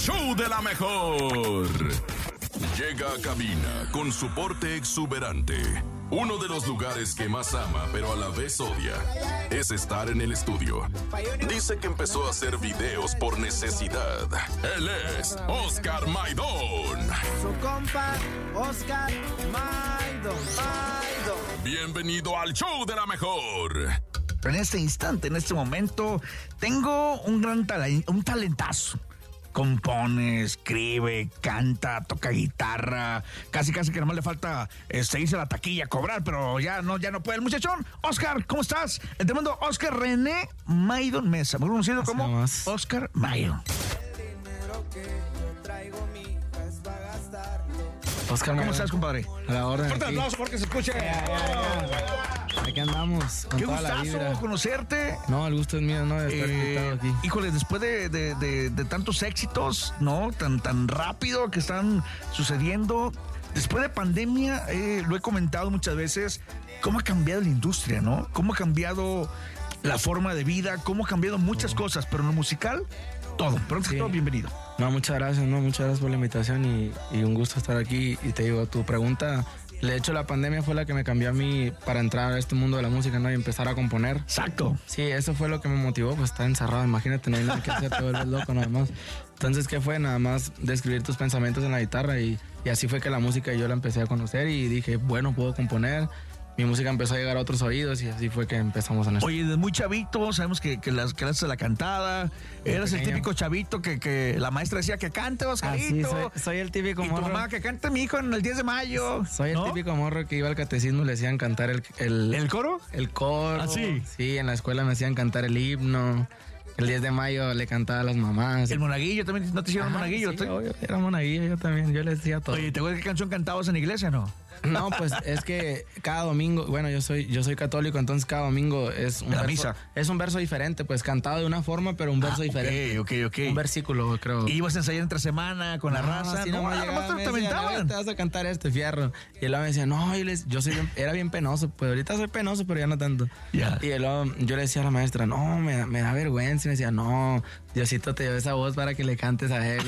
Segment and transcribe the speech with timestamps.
[0.00, 1.68] show de la mejor.
[2.78, 5.60] Llega a cabina con su porte exuberante.
[6.10, 8.94] Uno de los lugares que más ama, pero a la vez odia,
[9.50, 10.88] es estar en el estudio.
[11.48, 14.26] Dice que empezó a hacer videos por necesidad.
[14.76, 16.98] Él es Oscar Maidón.
[17.40, 18.14] Su compa,
[18.54, 19.12] Oscar
[19.52, 20.34] Maidón.
[20.56, 21.38] Maidón.
[21.62, 23.78] Bienvenido al show de la mejor.
[24.42, 26.20] En este instante, en este momento,
[26.58, 28.98] tengo un gran talen- un talentazo.
[29.52, 33.24] Compone, escribe, canta, toca guitarra.
[33.50, 36.82] Casi, casi que nomás le falta este, irse a la taquilla a cobrar, pero ya
[36.82, 37.36] no, ya no puede.
[37.36, 39.00] El muchachón, Oscar, ¿cómo estás?
[39.18, 42.44] El tremendo Oscar René Maidon Mesa, muy conocido como.
[42.64, 43.62] Oscar Maidon.
[44.16, 47.92] Dinero que yo traigo, mijas, va a gastarlo.
[48.30, 49.26] Oscar ¿Cómo estás, compadre?
[49.48, 49.88] A la orden.
[49.88, 50.92] Fuerte aplauso porque se escuche.
[52.70, 53.46] Aquí andamos.
[53.50, 54.18] Con Qué toda la vibra.
[54.20, 55.16] gustazo conocerte.
[55.28, 56.20] No, el gusto es mío, ¿no?
[56.20, 57.12] De estar Eh, aquí.
[57.24, 60.30] híjole, después de, de- de- de tantos éxitos, ¿no?
[60.32, 62.02] Tan, tan rápido que están
[62.32, 63.12] sucediendo.
[63.54, 66.40] Después de pandemia, eh, lo he comentado muchas veces,
[66.82, 68.28] cómo ha cambiado la industria, ¿no?
[68.32, 69.28] Cómo ha cambiado
[69.82, 72.84] la forma de vida, cómo ha cambiado muchas cosas, pero en lo musical,
[73.36, 73.56] todo.
[73.66, 73.98] Pero antes que Sí.
[73.98, 74.48] todo, bienvenido.
[74.78, 78.16] No, muchas gracias, no, muchas gracias por la invitación y, y un gusto estar aquí.
[78.22, 79.44] Y te digo, tu pregunta,
[79.80, 82.54] de hecho la pandemia fue la que me cambió a mí para entrar a este
[82.54, 83.30] mundo de la música, ¿no?
[83.30, 84.18] Y empezar a componer.
[84.18, 84.76] Exacto.
[84.86, 87.70] Sí, eso fue lo que me motivó, pues estar encerrado, imagínate, no hay nada que
[87.70, 88.90] hacer, te vuelves loco nada más.
[89.32, 89.98] Entonces, ¿qué fue?
[89.98, 93.54] Nada más describir tus pensamientos en la guitarra y, y así fue que la música
[93.54, 96.08] yo la empecé a conocer y dije, bueno, puedo componer.
[96.60, 99.26] Mi música empezó a llegar a otros oídos y así fue que empezamos en esto.
[99.26, 102.30] Oye, desde muy chavito, sabemos que, que, las, que haces la cantada.
[102.66, 106.06] Eras el típico chavito que, que la maestra decía que cante, Oscarito.
[106.06, 107.28] Así, soy, soy el típico y tu morro.
[107.28, 109.24] mamá que cante mi hijo en el 10 de mayo.
[109.24, 112.48] Soy el típico morro que iba al catecismo y le hacían cantar el, el, ¿El
[112.50, 112.78] coro?
[112.92, 113.62] el coro.
[113.62, 114.02] ¿Ah, sí?
[114.18, 116.28] Sí, en la escuela me hacían cantar el himno.
[116.76, 118.70] El 10 de mayo le cantaba a las mamás.
[118.70, 120.30] El monaguillo también, ¿no te hicieron monaguillo?
[120.32, 122.56] sí, ¿Te- obvio, era monaguillo yo también, yo le decía todo.
[122.56, 124.30] Oye, ¿te acuerdas qué canción cantabas en la iglesia, no?
[124.64, 128.90] No, pues es que cada domingo, bueno, yo soy yo soy católico, entonces cada domingo
[128.90, 129.76] es un la verso, misa.
[129.94, 132.94] es un verso diferente, pues cantado de una forma, pero un verso diferente.
[132.96, 133.38] Ah, Ok, ok, ok.
[133.48, 134.46] Un versículo, creo.
[134.48, 136.40] Y ibas a ensayar entre semana con la No, raza.
[136.42, 137.88] así no, nomás ah, llegaba, nomás te, me te decían, "A ver, aventaban.
[137.88, 139.12] te vas a cantar este fierro.
[139.40, 142.16] Y él me decía, no, yo, les- yo soy bien- era bien penoso, pues ahorita
[142.16, 143.28] soy penoso, pero ya no tanto.
[143.52, 143.78] Ya.
[143.82, 146.66] Y luego yo le decía a la maestra, no, me, me da vergüenza.
[146.66, 147.42] Y me decía, no,
[147.74, 149.82] Diosito te dio esa voz para que le cantes a él.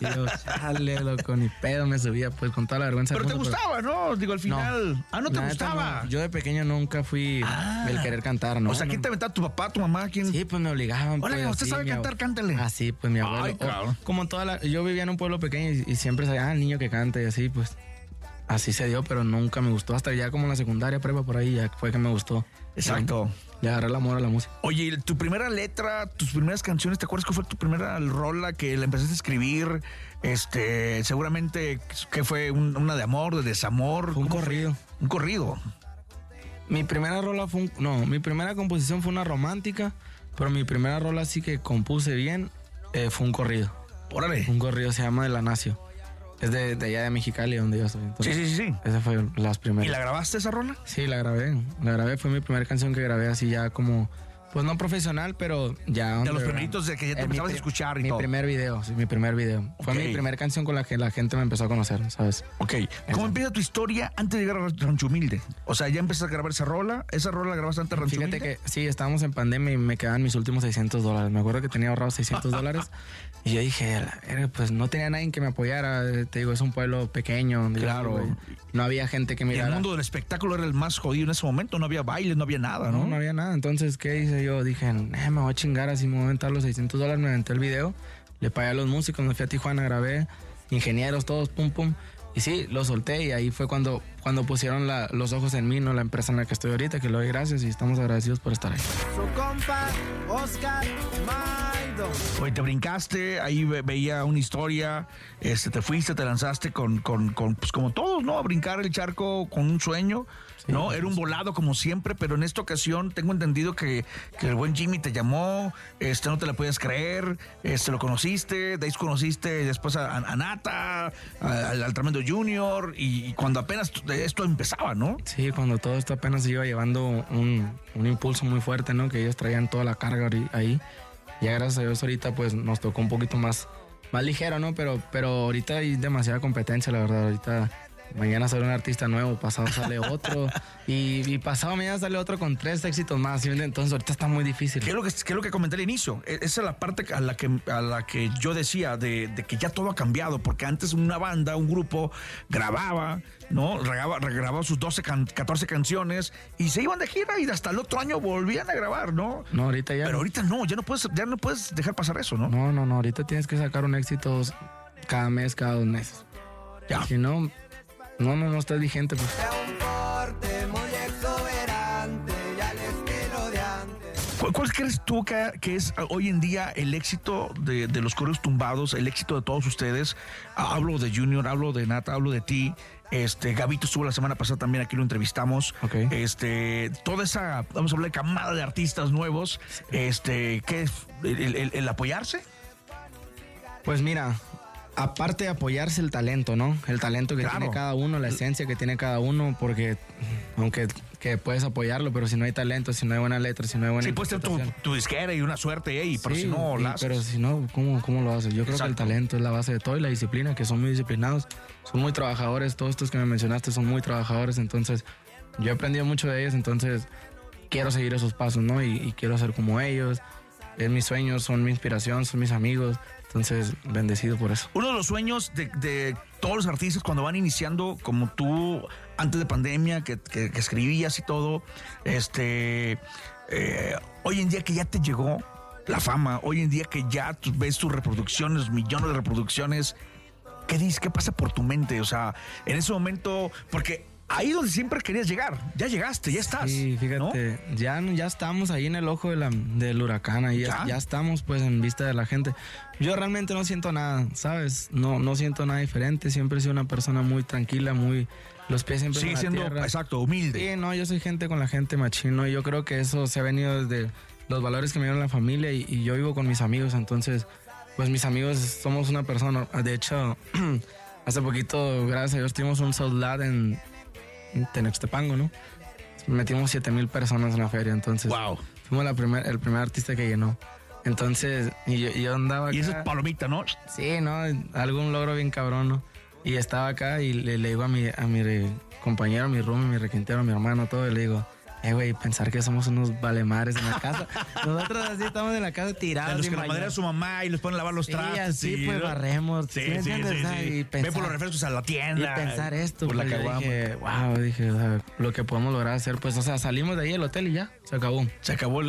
[0.00, 3.14] Y, y yo, chale, loco, ni pedo me subía, pues con toda la vergüenza.
[3.14, 4.14] Pero te mundo, gustaba, ¿no?
[4.14, 5.04] Digo, al final.
[5.10, 6.02] ah, no te gustaba.
[6.04, 6.10] no.
[6.10, 7.86] Yo de pequeño nunca fui Ah.
[7.90, 8.70] el querer cantar, ¿no?
[8.70, 9.32] o sea, ¿quién te aventaba?
[9.34, 10.08] ¿Tu papá, tu mamá?
[10.08, 10.30] ¿Quién?
[10.30, 11.22] Sí, pues me obligaban.
[11.22, 12.14] Hola, pues, ¿usted sabe cantar?
[12.14, 12.56] abue- Cántale.
[12.58, 13.44] Ah, sí, pues mi abuelo.
[13.44, 13.98] Ay, O- cabrón.
[14.04, 14.60] como toda la.
[14.62, 17.20] Yo vivía en un pueblo pequeño y, y siempre sabía, ah, el niño que canta
[17.20, 17.76] y así, pues.
[18.46, 19.96] Así se dio, pero nunca me gustó.
[19.96, 22.44] Hasta ya como en la secundaria, prueba por ahí, ya fue que me gustó.
[22.76, 23.30] Exacto.
[23.64, 24.52] Le agarré el amor a la música.
[24.60, 28.76] Oye, tu primera letra, tus primeras canciones, ¿te acuerdas que fue tu primera rola que
[28.76, 29.80] la empezaste a escribir?
[30.22, 31.80] Este, seguramente
[32.10, 34.12] que fue un- una de amor, de desamor.
[34.12, 34.76] Fue un ¿Cómo corrido.
[35.00, 35.58] Un corrido.
[36.68, 39.92] Mi primera rola fue un, No, mi primera composición fue una romántica,
[40.36, 42.50] pero mi primera rola sí que compuse bien
[42.92, 43.72] eh, fue un corrido.
[44.12, 44.44] Órale.
[44.46, 45.78] Un corrido se llama De la Nacio.
[46.40, 47.88] Es de, de allá de Mexicali, donde yo.
[47.88, 48.74] Sí, Entonces, sí, sí, sí.
[48.84, 49.86] Esa fue las primeras.
[49.88, 50.76] ¿Y la grabaste esa rola?
[50.84, 51.56] Sí, la grabé.
[51.82, 54.10] La grabé, fue mi primera canción que grabé así ya como,
[54.54, 56.20] pues no profesional, pero ya.
[56.22, 58.18] De los primeritos de que ya te mi empezabas a escuchar y Mi todo.
[58.18, 59.74] primer video, sí, mi primer video.
[59.80, 59.98] Fue Ok.
[59.98, 62.44] mi primera canción con la que la gente me empezó a conocer, ¿sabes?
[62.58, 62.74] Ok.
[63.12, 65.42] ¿Cómo empieza tu historia antes de llegar a Rancho Humilde?
[65.66, 67.04] O sea, ya empezaste a grabar esa rola.
[67.10, 68.58] ¿Esa rola la grabaste antes de Rancho Fíjate Humilde?
[68.62, 71.30] que sí, estábamos en pandemia y me quedaban mis últimos 600 dólares.
[71.30, 72.90] Me acuerdo que tenía ahorrados 600 dólares.
[73.46, 76.02] Y yo dije, "La verga, pues no tenía nadie que me apoyara.
[76.26, 77.68] Te digo, es un pueblo pequeño.
[77.70, 78.24] yo Claro.
[78.24, 79.68] y No había gente que Y mirara.
[79.68, 81.78] el mundo del espectáculo era el más jodido en ese momento.
[81.78, 82.98] No había baile, no había nada, ¿no?
[83.00, 83.52] No, no había nada.
[83.54, 84.62] Entonces, ¿qué hice yo?
[84.64, 87.28] Dije, eh, me voy a chingar así, me voy a aventar los 600 dólares, me
[87.28, 87.94] aventé el video,
[88.40, 90.26] le pagué a los músicos, me fui a Tijuana, grabé,
[90.70, 91.94] ingenieros, todos, pum, pum.
[92.36, 95.78] Y sí, lo solté y ahí fue cuando, cuando pusieron la- los ojos en mí,
[95.78, 95.92] ¿no?
[95.94, 98.52] La empresa en la que estoy ahorita, que le doy gracias y estamos agradecidos por
[98.52, 98.78] estar ahí.
[98.78, 99.88] Su compa,
[100.28, 100.84] Oscar
[101.24, 102.10] Maidón.
[102.42, 105.06] Oye, te brincaste, ahí ve- veía una historia,
[105.40, 108.36] este, te fuiste, te lanzaste con, con, con, pues como todos, ¿no?
[108.36, 110.26] A brincar el charco con un sueño,
[110.66, 110.92] ¿no?
[110.92, 114.04] Era un volado como siempre, pero en esta ocasión tengo entendido que,
[114.38, 118.78] que el buen Jimmy te llamó, este, no te la podías creer, este, lo conociste,
[118.78, 123.92] de ahí conociste después a, a Nata, al, al tremendo Junior, y, y cuando apenas
[124.08, 125.16] esto empezaba, ¿no?
[125.24, 129.08] Sí, cuando todo esto apenas se iba llevando un, un impulso muy fuerte, ¿no?
[129.08, 130.80] Que ellos traían toda la carga ahí.
[131.40, 133.68] Ya gracias a Dios ahorita pues nos tocó un poquito más,
[134.12, 134.74] más ligero, ¿no?
[134.74, 137.24] Pero, pero ahorita hay demasiada competencia, la verdad.
[137.24, 137.70] Ahorita
[138.14, 140.46] mañana sale un artista nuevo, pasado sale otro,
[140.86, 143.44] y, y pasado mañana sale otro con tres éxitos más.
[143.44, 144.82] Entonces ahorita está muy difícil.
[144.82, 146.22] ¿Qué es lo que, qué es lo que comenté al inicio?
[146.26, 149.42] E- Esa es la parte a la que, a la que yo decía de, de
[149.44, 152.10] que ya todo ha cambiado, porque antes una banda, un grupo,
[152.48, 153.20] grababa,
[153.50, 153.78] ¿no?
[153.78, 157.78] Regrababa, regrababa sus 12, can- 14 canciones y se iban de gira y hasta el
[157.78, 159.44] otro año volvían a grabar, ¿no?
[159.52, 160.04] No, ahorita ya.
[160.04, 162.48] Pero ahorita no, ya no puedes, ya no puedes dejar pasar eso, ¿no?
[162.48, 164.40] No, no, no, ahorita tienes que sacar un éxito
[165.06, 166.24] cada mes, cada dos meses.
[166.88, 167.02] Ya.
[167.04, 167.50] Si no,
[168.18, 169.28] no, no, no estás vigente, pues.
[174.52, 178.14] ¿Cuál, crees tú que, que es ah, hoy en día el éxito de, de los
[178.14, 180.16] coros tumbados, el éxito de todos ustedes?
[180.54, 182.74] Ah, Hablo de Junior, hablo de Nata, hablo de ti.
[183.10, 185.74] Este, Gabito estuvo la semana pasada también aquí lo entrevistamos.
[185.82, 185.94] Ok.
[186.10, 189.60] Este, toda esa, vamos a hablar de camada de artistas nuevos.
[189.92, 190.92] Este, ¿qué es?
[191.22, 192.42] ¿El, el- el apoyarse?
[193.84, 194.34] Pues mira,
[194.96, 196.76] aparte de apoyarse el talento, ¿no?
[196.86, 197.58] El talento que Claro.
[197.58, 199.96] tiene cada uno, la esencia que tiene cada uno, porque
[200.56, 200.86] aunque
[201.18, 203.86] que puedes apoyarlo, pero si no hay talento, si no hay buena letra, si no
[203.86, 206.46] hay buena Sí, puedes tener tu, tu disquera y una suerte, ey, pero Sí, si
[206.48, 208.52] no, y- pero si no, ¿cómo, cómo lo haces?
[208.52, 210.80] Yo creo que el talento es la base de todo y la disciplina, que son
[210.82, 211.48] muy disciplinados,
[211.90, 215.04] son muy trabajadores, todos estos que me mencionaste son muy trabajadores, entonces
[215.58, 217.08] yo he aprendido mucho de ellos, entonces
[217.70, 218.82] quiero seguir esos pasos, ¿no?
[218.82, 220.20] Y, y quiero ser como ellos,
[220.76, 222.98] es mis sueños, son mi inspiración, son mis amigos,
[223.34, 224.68] entonces bendecido por eso.
[224.74, 228.86] Uno de los sueños de, todos los artistas cuando van iniciando, como tú
[229.16, 230.20] antes de pandemia, que,
[230.54, 231.62] escribías y todo,
[232.04, 232.98] este,
[233.48, 235.38] eh, hoy en día que ya te llegó
[235.86, 239.96] la fama, hoy en día que ya ves tus reproducciones, millones de reproducciones,
[240.68, 241.00] ¿qué dices?
[241.00, 242.00] ¿Qué pasa por tu mente?
[242.00, 242.34] O sea,
[242.66, 246.70] en ese momento, porque ahí donde siempre querías llegar, ya llegaste, ya estás.
[246.70, 246.98] Sí, ¿no?
[246.98, 250.96] fíjate, ya, ya estamos ahí en el ojo de la- del huracán, ahí ya, Ya.
[250.96, 252.54] estamos pues en vista de la gente.
[253.00, 254.88] Yo realmente no siento nada, ¿sabes?
[254.92, 258.26] No, no siento nada diferente, siempre he sido una persona muy tranquila, muy...
[258.70, 259.82] Los pies siempre en Sigue la siendo, tierra.
[259.84, 260.58] exacto, humilde.
[260.72, 263.40] Sí, no, yo soy gente con la gente machino y yo creo que eso se
[263.40, 264.10] ha venido desde
[264.48, 267.46] los valores que me dieron la familia y, y yo vivo con mis amigos, entonces,
[267.96, 269.68] pues mis amigos somos una persona.
[269.84, 270.38] De hecho,
[271.26, 273.78] hace poquito, gracias a Dios, tuvimos un sold out en,
[274.54, 275.50] en Tenextepango, ¿no?
[276.26, 278.58] Metimos 7 mil personas en la feria, entonces Wow.
[278.88, 280.56] fuimos la primer, el primer artista que llenó.
[281.04, 283.64] Entonces, y yo, yo andaba Y eso es acá- palomita, ¿no?
[283.94, 284.38] Sí, ¿no?
[284.72, 286.02] Algún logro bien cabrón, ¿no?
[286.44, 288.70] Y estaba acá y le, le digo a mi, a mi
[289.02, 291.46] compañero, a mi roomie, mi requintero, a mi hermano, todo, y le digo,
[291.84, 294.26] eh, güey, pensar que somos unos valemares en la casa.
[294.66, 296.36] Nosotros así estamos en la casa De tirados.
[296.38, 298.12] los sin que la madera a su mamá y les ponen a lavar los Sí,
[298.12, 298.38] trastos.
[298.40, 299.04] así y- pues ¿no?
[299.04, 299.66] barremos.
[299.70, 300.64] Sí, ¿sí sí, sí, sí.
[300.64, 302.34] Y Ve por los refrescos a la y tienda.
[302.34, 303.60] pensar esto, Por la pues, caguama.
[303.60, 307.02] dije, wow, dije, o sea, lo que podemos lograr hacer, pues, o sea, salimos de
[307.02, 308.26] ahí del hotel y ya, se acabó.
[308.40, 308.80] Se acabó.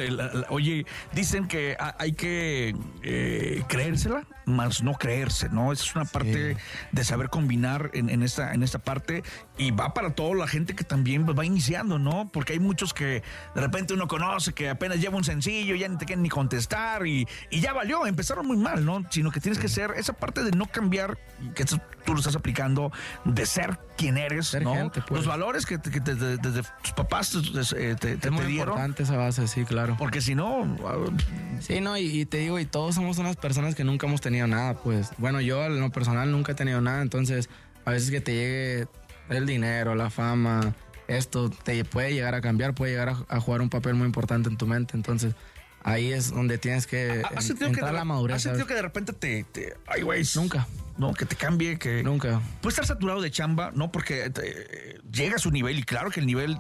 [0.50, 5.72] oye, dicen que ha- hay que eh, creérsela, más no creerse, ¿no?
[5.74, 6.56] Esa es una parte
[6.92, 9.24] de saber combinar en, en esta, en esta parte
[9.58, 12.30] y va para toda la gente que también va iniciando, ¿no?
[12.32, 13.24] Porque hay muchos que
[13.56, 17.06] de repente uno conoce que apenas lleva un sencillo, ya ni te quieren ni contestar
[17.08, 19.04] y, y ya valió, empezaron muy mal, ¿no?
[19.10, 21.18] Sino que tienes que ser esa parte de no cambiar,
[21.56, 22.92] que eso tú lo estás aplicando,
[23.24, 24.74] de ser quien eres, Ser ¿no?
[24.76, 25.20] gente, pues.
[25.22, 28.46] Los valores que, te- que te- desde, tus papás te, te- te- te es muy
[28.46, 28.70] dieron.
[28.70, 29.96] importante esa base, sí, claro.
[29.98, 30.96] Porque si no, ah,
[31.62, 34.46] Sí, no, y, y te digo, y todos somos unas personas que nunca hemos tenido
[34.48, 35.12] nada, pues.
[35.18, 37.50] Bueno, yo en lo personal nunca he tenido nada, entonces
[37.86, 38.88] a veces que te llegue
[39.30, 40.74] el dinero, la fama,
[41.08, 44.50] esto te puede llegar a cambiar, puede llegar a, a jugar un papel muy importante
[44.50, 45.34] en tu mente, entonces
[45.84, 48.38] ahí es donde tienes que ¿has en- que de, la madurez.
[48.38, 50.68] has sentido que de repente te, te- ay, güey, Nunca,
[50.98, 52.42] no, que te cambie, que nunca.
[52.62, 56.20] puedes estar saturado de chamba, no, porque te- llega a su nivel y claro que
[56.22, 56.58] el nivel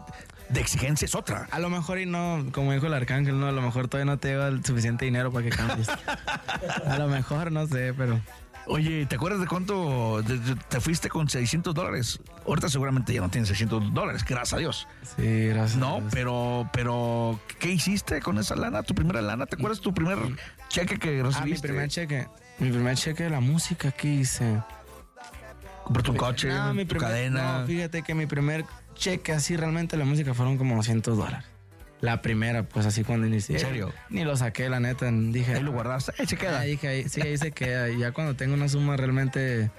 [0.49, 1.47] de exigencia es otra.
[1.49, 4.19] A lo mejor y no, como dijo el arcángel, no, a lo mejor todavía no
[4.19, 5.87] te lleva el suficiente dinero para que cambies.
[6.85, 8.21] a lo mejor, no sé, pero...
[8.67, 10.23] Oye, ¿te acuerdas de cuánto
[10.69, 12.19] te fuiste con 600 dólares?
[12.47, 14.87] Ahorita seguramente ya no tienes 600 dólares, gracias a Dios.
[15.15, 15.77] Sí, gracias.
[15.77, 16.11] a No, Dios.
[16.11, 18.81] pero, pero, ¿qué hiciste con esa lana?
[18.81, 19.45] ¿Tu primera lana?
[19.45, 20.17] ¿Te acuerdas tu primer
[20.69, 21.67] cheque que Ah, mi recibiste?
[21.67, 22.27] primer cheque.
[22.57, 24.59] Mi primer cheque de la música que hice.
[25.83, 27.59] Comprarte un coche, No, mi tu primer- cadena.
[27.59, 31.45] no, fíjate que mi primer cheque así realmente la música fueron como 200 dólares.
[32.05, 33.55] La primera, pues así cuando inicié.
[33.55, 33.93] ¿En serio?
[34.09, 35.09] Ni lo saqué, la neta.
[35.11, 36.13] Dije, Ahí lo guardaste.
[36.19, 36.59] Ahí se queda.
[36.59, 37.89] Ah, dije, ahí, sí, ahí se queda.
[37.89, 39.71] Y ya cuando tengo una suma realmente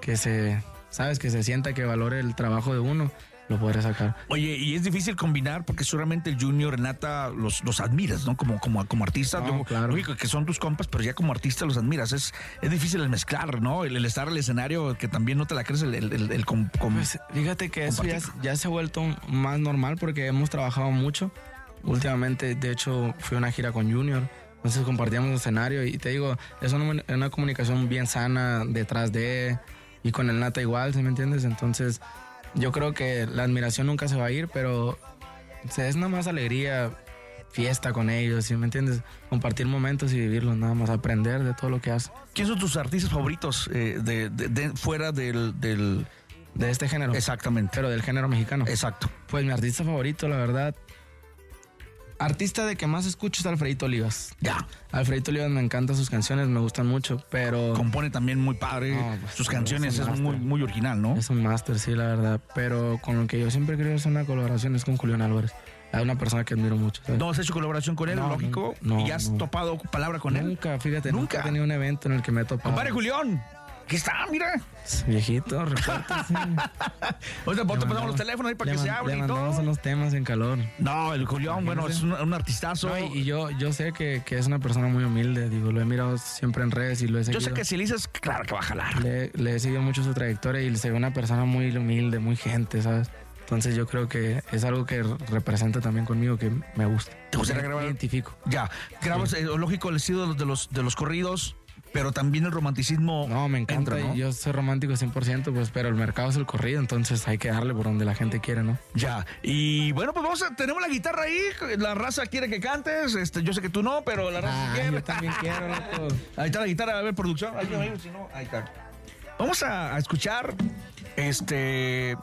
[0.00, 3.10] que se, sabes, que se sienta que valore el trabajo de uno,
[3.48, 4.14] lo podré sacar.
[4.28, 8.36] Oye, y es difícil combinar porque seguramente el Junior, Renata, los, los admiras, ¿no?
[8.36, 9.40] Como, como, como artista.
[9.40, 9.86] No, claro.
[9.88, 12.12] lógico que son tus compas, pero ya como artista los admiras.
[12.12, 13.84] Es, es difícil el mezclar, ¿no?
[13.84, 16.44] El, el estar al escenario que también no te la crees, el, el, el- el
[16.44, 20.50] com- com- Pues fíjate que eso ya, ya se ha vuelto más normal porque hemos
[20.50, 21.30] trabajado mucho.
[21.84, 24.22] Últimamente, de hecho, fui a una gira con Junior.
[24.56, 29.58] Entonces compartíamos escenario y te digo, es una, una comunicación bien sana detrás de...
[30.02, 31.44] Y con el Nata igual, ¿sí me entiendes?
[31.44, 32.00] Entonces,
[32.54, 34.90] yo creo que la admiración nunca se va a ir, pero
[35.64, 36.90] o sea, es nada más alegría,
[37.50, 39.00] fiesta con ellos, ¿sí me entiendes?
[39.28, 42.12] Compartir momentos y vivirlos, nada más aprender de todo lo que hacen.
[42.32, 46.06] ¿Quiénes son tus artistas favoritos eh, de, de- de- fuera del, del-
[46.54, 47.14] De este género.
[47.14, 47.72] Exactamente.
[47.74, 48.64] Pero del género mexicano.
[48.68, 49.08] Exacto.
[49.28, 50.74] Pues mi artista favorito, la verdad.
[52.18, 54.34] Artista de que más escucho es Alfredito Olivas.
[54.40, 54.66] Ya.
[54.90, 58.94] Alfredito Olivas me encantan sus canciones, me gustan mucho, pero Compone también muy padre.
[58.96, 61.16] No, pues, Sus es canciones es muy, original, ¿no?
[61.16, 62.40] es un máster, sí, la verdad.
[62.54, 65.52] Pero con lo que yo siempre quiero hacer una colaboración es con Julián Álvarez.
[65.92, 67.00] Es una persona que admiro mucho.
[67.04, 67.18] ¿sabes?
[67.18, 68.74] ¿No has hecho colaboración con él, No, lógico?
[68.82, 70.44] no, ¿Y has topado palabra con él?
[70.46, 71.20] Nunca, fíjate, Nunca.
[71.36, 71.40] nunca.
[71.40, 72.68] he tenido un evento en el que me he topado.
[72.70, 73.42] Compadre Julián.
[73.88, 74.60] Aquí está, mira.
[75.06, 76.34] Viejito, repórtese.
[76.34, 76.34] Te
[77.44, 79.50] pasamos mandamos- los teléfonos ahí para que se man- abra Le y todo.
[79.60, 80.58] unos temas en calor.
[80.78, 82.90] No, el Julián, bueno, es un, un artistazo.
[82.90, 85.80] No, y, y yo, yo sé que, que es una persona muy humilde, digo, lo
[85.80, 87.40] he mirado siempre en redes y lo he Yo seguido.
[87.40, 89.02] sé que si le dices, claro que va a jalar.
[89.02, 92.36] Le, le he seguido mucho su trayectoria y se ve una persona muy humilde, muy
[92.36, 93.10] gente, ¿sabes?
[93.40, 97.12] Entonces yo creo que es algo que representa también conmigo que me gusta.
[97.30, 97.86] ¿Te gustaría Me grabar?
[97.86, 98.36] identifico.
[98.44, 101.56] Ya, grabas, eh, lógico, el los, de los, de los corridos,
[101.92, 103.26] pero también el romanticismo.
[103.28, 103.96] No, me encanta.
[103.96, 104.14] entra, ¿no?
[104.14, 107.74] Yo soy romántico 100%, pues, pero el mercado es el corrido, entonces hay que darle
[107.74, 108.78] por donde la gente quiere, ¿no?
[108.94, 111.38] Ya, y bueno, pues vamos a, tenemos la guitarra ahí,
[111.78, 114.74] la raza quiere que cantes, este, yo sé que tú no, pero la raza Ah,
[114.74, 114.92] quiere.
[114.92, 116.14] yo también quiero, loco.
[116.36, 118.64] Ahí está la guitarra, a ver, producción, ahí, ahí, si no, ahí está.
[119.38, 120.54] Vamos a, a escuchar,
[121.16, 122.16] este,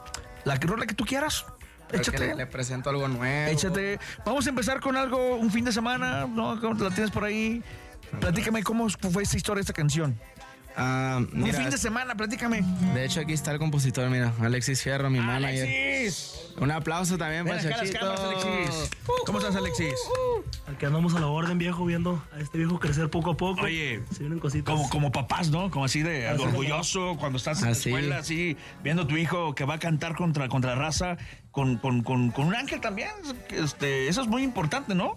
[0.44, 1.44] la que rola que tú quieras.
[1.88, 2.18] Creo Échate.
[2.28, 3.50] Le, le presento algo nuevo.
[3.50, 3.98] Échate.
[4.24, 6.60] Vamos a empezar con algo, un fin de semana, ¿no?
[6.60, 7.62] ¿Cómo La tienes por ahí.
[8.20, 10.18] Platícame cómo fue esta historia, esta canción.
[10.78, 12.60] Ah, mira, un fin de semana, platícame.
[12.92, 15.62] de hecho aquí está el compositor, mira, Alexis Fierro, mi manager.
[15.66, 16.34] Alexis.
[16.58, 17.98] Un aplauso también Ven para acá las Chachito.
[17.98, 18.90] cámaras, Alexis.
[19.24, 19.94] ¿Cómo estás, Alexis?
[20.66, 23.62] Aquí andamos a la orden, viejo, viendo a este viejo crecer poco a poco.
[23.62, 24.74] Oye, Se vienen cositas.
[24.74, 25.70] Como, como papás, ¿no?
[25.70, 29.54] Como así de Así orgulloso cuando estás en la escuela, así, viendo a tu hijo
[29.54, 31.16] que va a cantar contra, contra la raza,
[31.52, 33.08] con, con, con, con un ángel también.
[33.48, 35.14] Este, eso es muy importante, ¿no?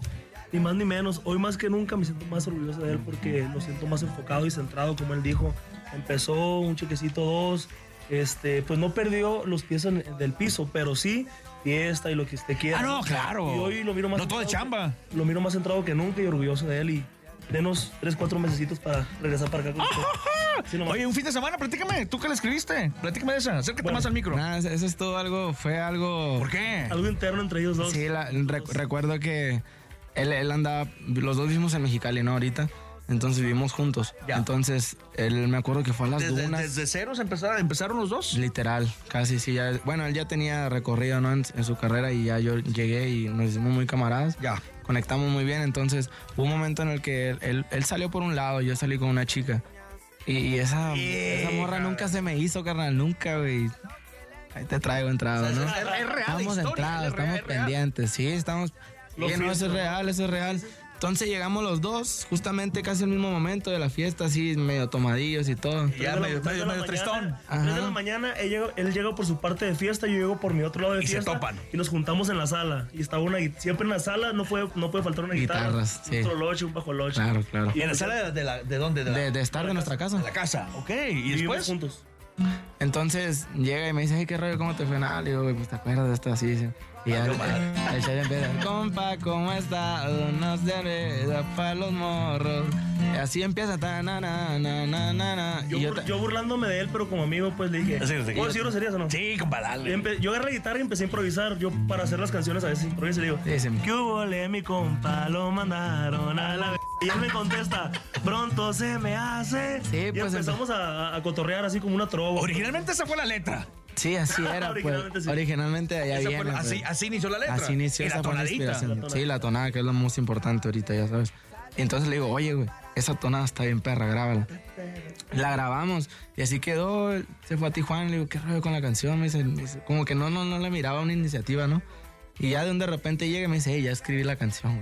[0.52, 1.20] Ni más ni menos.
[1.24, 4.46] Hoy más que nunca me siento más orgulloso de él porque lo siento más enfocado
[4.46, 5.54] y centrado, como él dijo.
[5.94, 7.68] Empezó un chequecito dos.
[8.08, 11.28] Este, pues no perdió los pies en- del piso, pero sí
[11.62, 12.80] fiesta y lo que usted quiera.
[12.80, 13.54] Ah, no, claro.
[13.54, 14.94] Y hoy lo miro más No todo de chamba.
[15.10, 16.90] que- lo miro más centrado que nunca y orgulloso de él.
[16.90, 17.04] Y
[17.52, 19.96] denos tres, cuatro mesecitos para regresar para acá con usted.
[20.70, 20.76] Sí.
[20.78, 22.04] Oye, un fin de semana, platícame.
[22.04, 22.92] ¿Tú qué le escribiste?
[23.00, 23.56] Platícame de esa.
[23.58, 23.96] Acércate Bueno.
[23.96, 24.36] más al micro.
[24.36, 26.38] Nada, eso es todo algo, fue algo...
[26.38, 26.86] ¿Por qué?
[26.90, 27.92] Algo interno entre ellos dos.
[27.92, 29.62] Sí, la- rec- recuerdo que
[30.14, 32.32] él, él andaba, los dos vivimos en Mexicali, ¿no?
[32.32, 32.68] Ahorita.
[33.08, 34.14] Entonces vivimos juntos.
[34.28, 34.36] Ya.
[34.36, 36.60] Entonces, él me acuerdo que fue a las Desde, dunas.
[36.62, 38.34] desde ceros empezaron, empezaron los dos.
[38.34, 39.52] Literal, casi sí.
[39.54, 41.32] Ya, bueno, él ya tenía recorrido ¿no?
[41.32, 44.38] en, en su carrera y ya yo llegué y nos hicimos muy camaradas.
[44.40, 44.62] Ya.
[44.84, 45.62] Conectamos muy bien.
[45.62, 48.76] Entonces, hubo un momento en el que él, él- él salió por un lado, yo
[48.76, 49.60] salí con una chica.
[50.24, 53.68] Y, y esa, esa morra nunca se me hizo, carnal, nunca, güey.
[54.54, 55.62] Ahí te traigo entrado, ¿no?
[55.64, 56.18] Es, es real.
[56.20, 58.72] Estamos historia, entrados, es real, estamos es pendientes, sí, estamos.
[59.20, 60.60] Lo Sí, no, eso es real, eso es real.
[60.94, 65.48] Entonces llegamos los dos, justamente casi al mismo momento de la fiesta, así medio tomadillos
[65.48, 65.88] y todo.
[65.88, 67.34] Ya de la- medio, medio, medio tristón.
[67.48, 70.38] Tres de la mañana, él llega, él llega por su parte de fiesta, yo llego
[70.38, 71.32] por mi otro lado de Y se fiesta.
[71.32, 71.58] topan.
[71.72, 72.86] Y nos juntamos en la sala.
[72.92, 75.68] Y estaba una siempre en la sala no puede, no puede faltar una guitarra.
[75.68, 76.18] Guitarras, sí.
[76.18, 77.14] Un troloche, un bajoloche.
[77.14, 77.72] Claro, claro.
[77.74, 79.02] ¿Y en la sala de, la, de dónde?
[79.04, 80.18] De, la, De, de estar de nuestra casa.
[80.18, 80.68] de la casa.
[80.76, 80.90] Ok.
[80.90, 81.66] ¿Y Vivimos después?
[81.66, 82.04] juntos.
[82.80, 84.98] Entonces llega y me dice, ay, qué rollo, ¿cómo te fue?
[84.98, 86.56] Nada, le digo, "Güey, pues te acuerdas de esto así.
[86.56, 86.68] sí?".
[87.04, 90.06] Y ya el, el chavo empieza, compa, ¿cómo está?
[90.28, 92.66] Unos de para los morros.
[93.12, 95.64] Y así empieza, ta, na, na, na, na, na, na.
[95.68, 97.98] Yo, Y yo bur- ta- yo burlándome de él, pero como amigo, pues le dije,
[98.06, 98.32] Sí, sí.
[98.32, 99.10] ¿puedo decir groserías o no?
[99.10, 99.96] Sí, compa, Y dale.
[99.96, 101.58] empe- yo agarré la guitarra y empecé a improvisar.
[101.58, 103.68] Yo, para hacer las canciones, a veces improviso y le digo, Sí, sí.
[103.84, 105.28] ¿qué hubo, le, mi compa?
[105.28, 106.76] Lo mandaron a la...
[107.02, 107.90] Y él me contesta,
[108.24, 109.80] pronto se me hace.
[109.90, 112.40] Sí, y pues, empezamos a, a cotorrear así como una trova.
[112.40, 113.66] Originalmente esa fue la letra.
[113.96, 114.84] Sí, así era, pues.
[114.84, 115.28] Originalmente sí.
[115.28, 116.44] Originalmente allá Esa fue viene.
[116.44, 116.66] la- pues.
[116.72, 117.54] así, así inició la letra.
[117.54, 118.64] Así inició Y la esa fue la tonadita.
[118.64, 119.10] inspiración.
[119.10, 121.32] Sí, la tonada, que es lo más importante ahorita, ya sabes.
[121.78, 124.46] Y entonces le digo, oye, güey, esa tonada está bien perra, grábala.
[125.32, 127.12] La grabamos y así quedó.
[127.44, 129.18] Se fue a Tijuana y le digo, ¿qué rollo con la canción?
[129.18, 131.82] Me dice, me dice, como que no, no, no le miraba una iniciativa, ¿no?
[132.38, 134.80] Y ya de un de repente llega y me dice, hey, ya escribí la canción.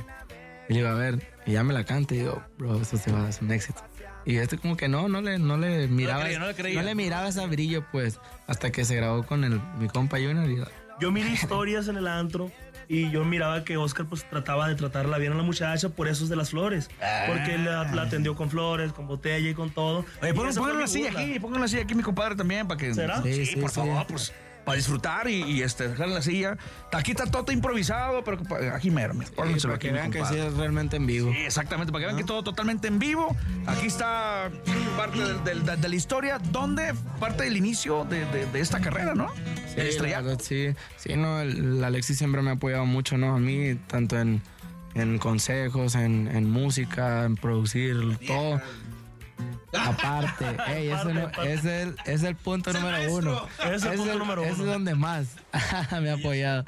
[0.68, 3.10] Y le digo, a ver, y ya me la canta y digo, bro, eso se
[3.10, 3.82] va a hacer un éxito.
[4.24, 6.82] Y este como que no, no le, no le miraba, creía, no le creía.
[6.82, 10.62] le miraba ese brillo, pues, hasta que se grabó con el, mi compa Junior y
[11.00, 12.50] Yo miré historias en el antro
[12.88, 16.24] y yo miraba que Oscar pues trataba de tratarla bien a la muchacha por eso
[16.24, 16.88] es de las flores.
[17.26, 20.04] Porque la, la atendió con flores, con botella y con todo.
[20.22, 20.32] Oye,
[20.74, 22.94] mi así aquí, pónganla así aquí mi compadre también para que.
[22.94, 23.22] ¿Será?
[23.22, 23.76] Sí, Sí, sí, por sí.
[23.76, 24.32] favor, pues.
[24.68, 26.58] Para disfrutar y, y, este, dejar en la silla.
[26.92, 28.38] Aquí está todo improvisado, pero
[28.74, 31.32] aquí mero, pónganselo para que vean que sí es realmente en vivo.
[31.32, 33.34] Sí, exactamente, para que vean que todo totalmente en vivo.
[33.66, 34.50] Aquí está
[34.94, 39.14] parte del- del- de, la historia, donde parte del inicio de, de- de esta carrera,
[39.14, 39.32] ¿no?
[39.74, 43.36] Sí, el sí, sí, no, el, Alexis siempre me ha apoyado mucho, ¿no?
[43.36, 44.42] A mí, tanto en,
[44.94, 48.60] en consejos, en, en música, en producir, todo.
[49.72, 53.46] Aparte, ey, ese no- es, el, es el punto número uno.
[53.64, 54.72] Ese es el punto número es uno.
[54.72, 55.26] donde más
[56.00, 56.64] me ha apoyado.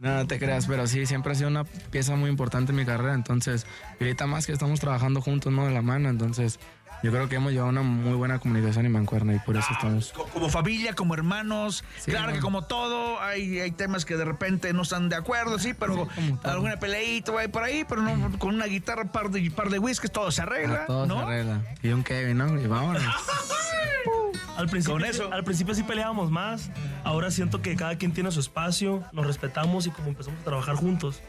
[0.00, 2.84] No, no te creas, pero sí, siempre ha sido una pieza muy importante en mi
[2.84, 3.14] carrera.
[3.14, 3.66] Entonces,
[4.00, 5.66] y ahorita más que estamos trabajando juntos, ¿no?
[5.66, 6.08] De la mano.
[6.10, 6.58] Entonces,
[7.04, 10.10] yo creo que hemos llevado una muy buena comunicación y mancuerna y por eso estamos.
[10.12, 11.84] Co- Como familia, como hermanos.
[11.98, 15.58] Sí, claro que como todo, hay, hay temas que de repente no están de acuerdo,
[15.58, 16.08] sí, pero
[16.40, 16.50] todo.
[16.50, 20.10] alguna peleita va por ahí, pero no, con una guitarra, par de, par de whiskies,
[20.10, 20.84] todo se arregla.
[20.84, 21.18] A todos ¿no?
[21.18, 21.60] se arregla.
[21.82, 22.58] Y un Kevin, ¿no?
[22.60, 23.02] Y vámonos.
[24.56, 25.32] Al principio, Con eso.
[25.32, 26.70] al principio sí peleábamos más.
[27.02, 30.76] Ahora siento que cada quien tiene su espacio, nos respetamos y como empezamos a trabajar
[30.76, 31.20] juntos,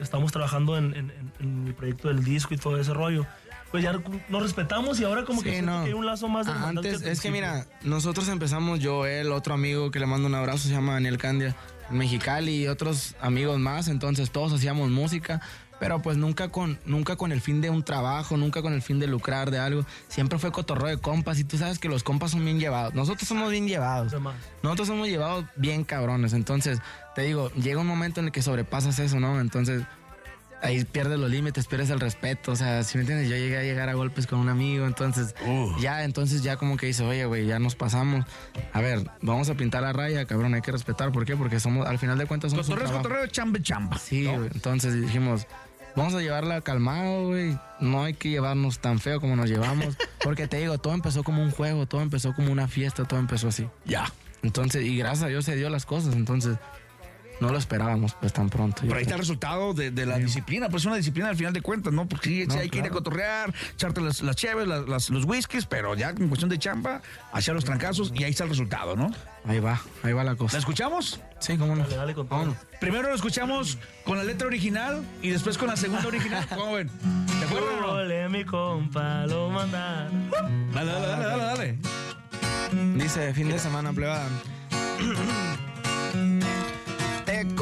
[0.00, 3.24] estamos trabajando en, en- en- en el proyecto del disco y todo ese rollo.
[3.72, 3.94] Pues ya
[4.28, 5.82] nos respetamos y ahora como que Sí, no.
[5.82, 9.54] que hay un lazo más de Antes, es que mira, nosotros empezamos, yo, él, otro
[9.54, 11.56] amigo que le mando un abrazo, se llama Daniel Candia,
[11.90, 15.40] en Mexicali y otros amigos más, entonces todos hacíamos música,
[15.80, 19.00] pero pues nunca con, nunca con el fin de un trabajo, nunca con el fin
[19.00, 22.32] de lucrar de algo, siempre fue cotorreo de compas y tú sabes que los compas
[22.32, 24.12] son bien llevados, nosotros somos bien llevados,
[24.62, 26.78] nosotros somos llevados bien cabrones, entonces
[27.14, 29.40] te digo, llega un momento en el que sobrepasas eso, ¿no?
[29.40, 29.82] Entonces
[30.62, 32.52] ahí pierdes los límites, pierdes el respeto.
[32.52, 35.34] O sea, si me entiendes, yo llegué a llegar a golpes con un amigo, entonces
[35.80, 38.24] ya, entonces ya como que dice, oye, güey, ya nos pasamos.
[38.72, 41.12] A ver, vamos a pintar la raya, cabrón, hay que respetar.
[41.12, 41.36] ¿Por qué?
[41.36, 43.98] Porque somos, al final de cuentas, somos Cotorreo cotorreo, chamba chamba.
[43.98, 44.44] Sí, ¿no?
[44.44, 45.46] Entonces dijimos,
[45.96, 47.58] vamos a llevarla calmado, güey.
[47.80, 49.96] No hay que llevarnos tan feo como nos llevamos.
[50.22, 53.48] Porque te digo, todo empezó como un juego, todo empezó como una fiesta, todo empezó
[53.48, 53.68] así.
[53.84, 54.12] Ya.
[54.42, 56.58] Entonces, y gracias a Dios se dio las cosas, entonces
[57.40, 58.82] no lo esperábamos pues tan pronto.
[58.86, 61.60] Por ahí está el resultado de, de la disciplina, pues una disciplina al final de
[61.60, 62.06] cuentas, ¿no?
[62.08, 65.10] Porque sí, sí No, hay que ir a cotorrear, echarte las, las cheves, las- las-
[65.10, 68.50] los whiskies, pero ya en cuestión de chamba, hacia los trancazos y ahí está el
[68.50, 69.12] resultado, ¿no?
[69.44, 70.56] Ahí va, ahí va la ¿La cosa.
[70.58, 71.20] escuchamos?
[71.40, 71.82] Sí, cómo no.
[71.82, 72.56] Dale, dale con todo.
[72.80, 76.46] Primero lo escuchamos con la letra original y después con la segunda original.
[76.54, 76.88] ¿Cómo ven?
[77.40, 77.88] ¿De acuerdo o no?
[77.94, 80.08] Ole, mi compa, lo manda.
[80.72, 81.78] Dale, dale, dale, dale, dale.
[83.02, 84.28] Dice, fin de semana plebada.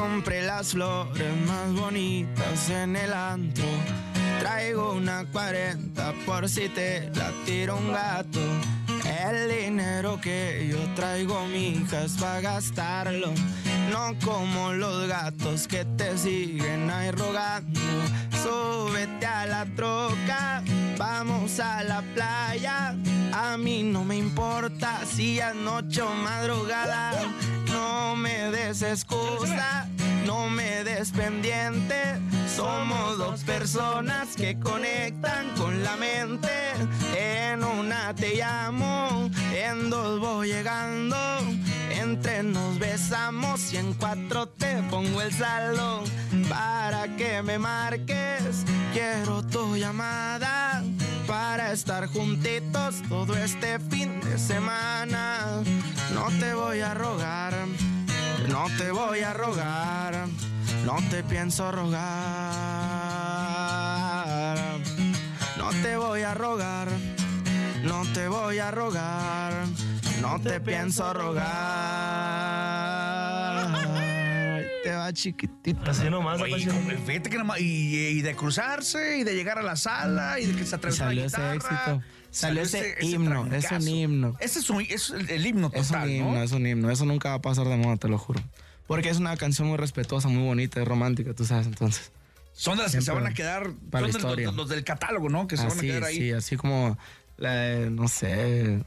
[0.01, 3.67] Compré las flores más bonitas en el antro.
[4.39, 8.41] Traigo una 40 por si te la tira un gato.
[9.05, 13.31] El dinero que yo traigo, mija, es para gastarlo.
[13.91, 17.79] No como los gatos que te siguen ahí rogando.
[18.43, 20.63] Súbete a la troca,
[20.97, 22.97] vamos a la playa.
[23.35, 27.13] A mí no me importa si es noche o madrugada.
[27.91, 29.89] No me des excusa,
[30.25, 32.21] no me des pendiente.
[32.55, 36.53] Somos dos personas que conectan con la mente.
[37.17, 41.17] En una te llamo, en dos voy llegando.
[41.91, 46.05] Entre nos besamos y en cuatro te pongo el saldo
[46.49, 48.65] para que me marques.
[48.93, 50.85] Quiero tu llamada
[51.27, 55.63] para estar juntitos todo este fin de semana.
[56.15, 57.55] No te voy a rogar,
[58.49, 60.27] no te voy a rogar,
[60.85, 62.01] no te pienso rogar.
[65.57, 66.89] No te voy a rogar,
[67.85, 69.53] no te voy a rogar,
[70.21, 71.51] no te pienso rogar.
[74.83, 75.91] Te va chiquitita.
[75.91, 76.69] Así nomás, Oye,
[77.07, 80.55] fíjate que nomás- y, y de cruzarse y de llegar a la sala y de
[80.57, 81.55] que se atravesó la salió ese guitarra.
[81.55, 82.03] éxito.
[82.31, 84.37] Salió ese himno, es un himno.
[84.41, 86.43] Ese es, un- es el, himno Es total, un himno, ¿no?
[86.43, 86.91] es un himno.
[86.91, 88.41] Eso nunca va a pasar de moda, te lo juro.
[88.87, 92.13] Porque es una canción muy respetuosa, muy bonita, y romántica, tú sabes, entonces.
[92.53, 94.53] Son de las que se van a quedar, para la son de los, historia.
[94.53, 95.47] los del catálogo, ¿no?
[95.47, 96.17] Que se van a quedar ahí.
[96.17, 96.99] sí, así como,
[97.37, 98.83] la, no sé,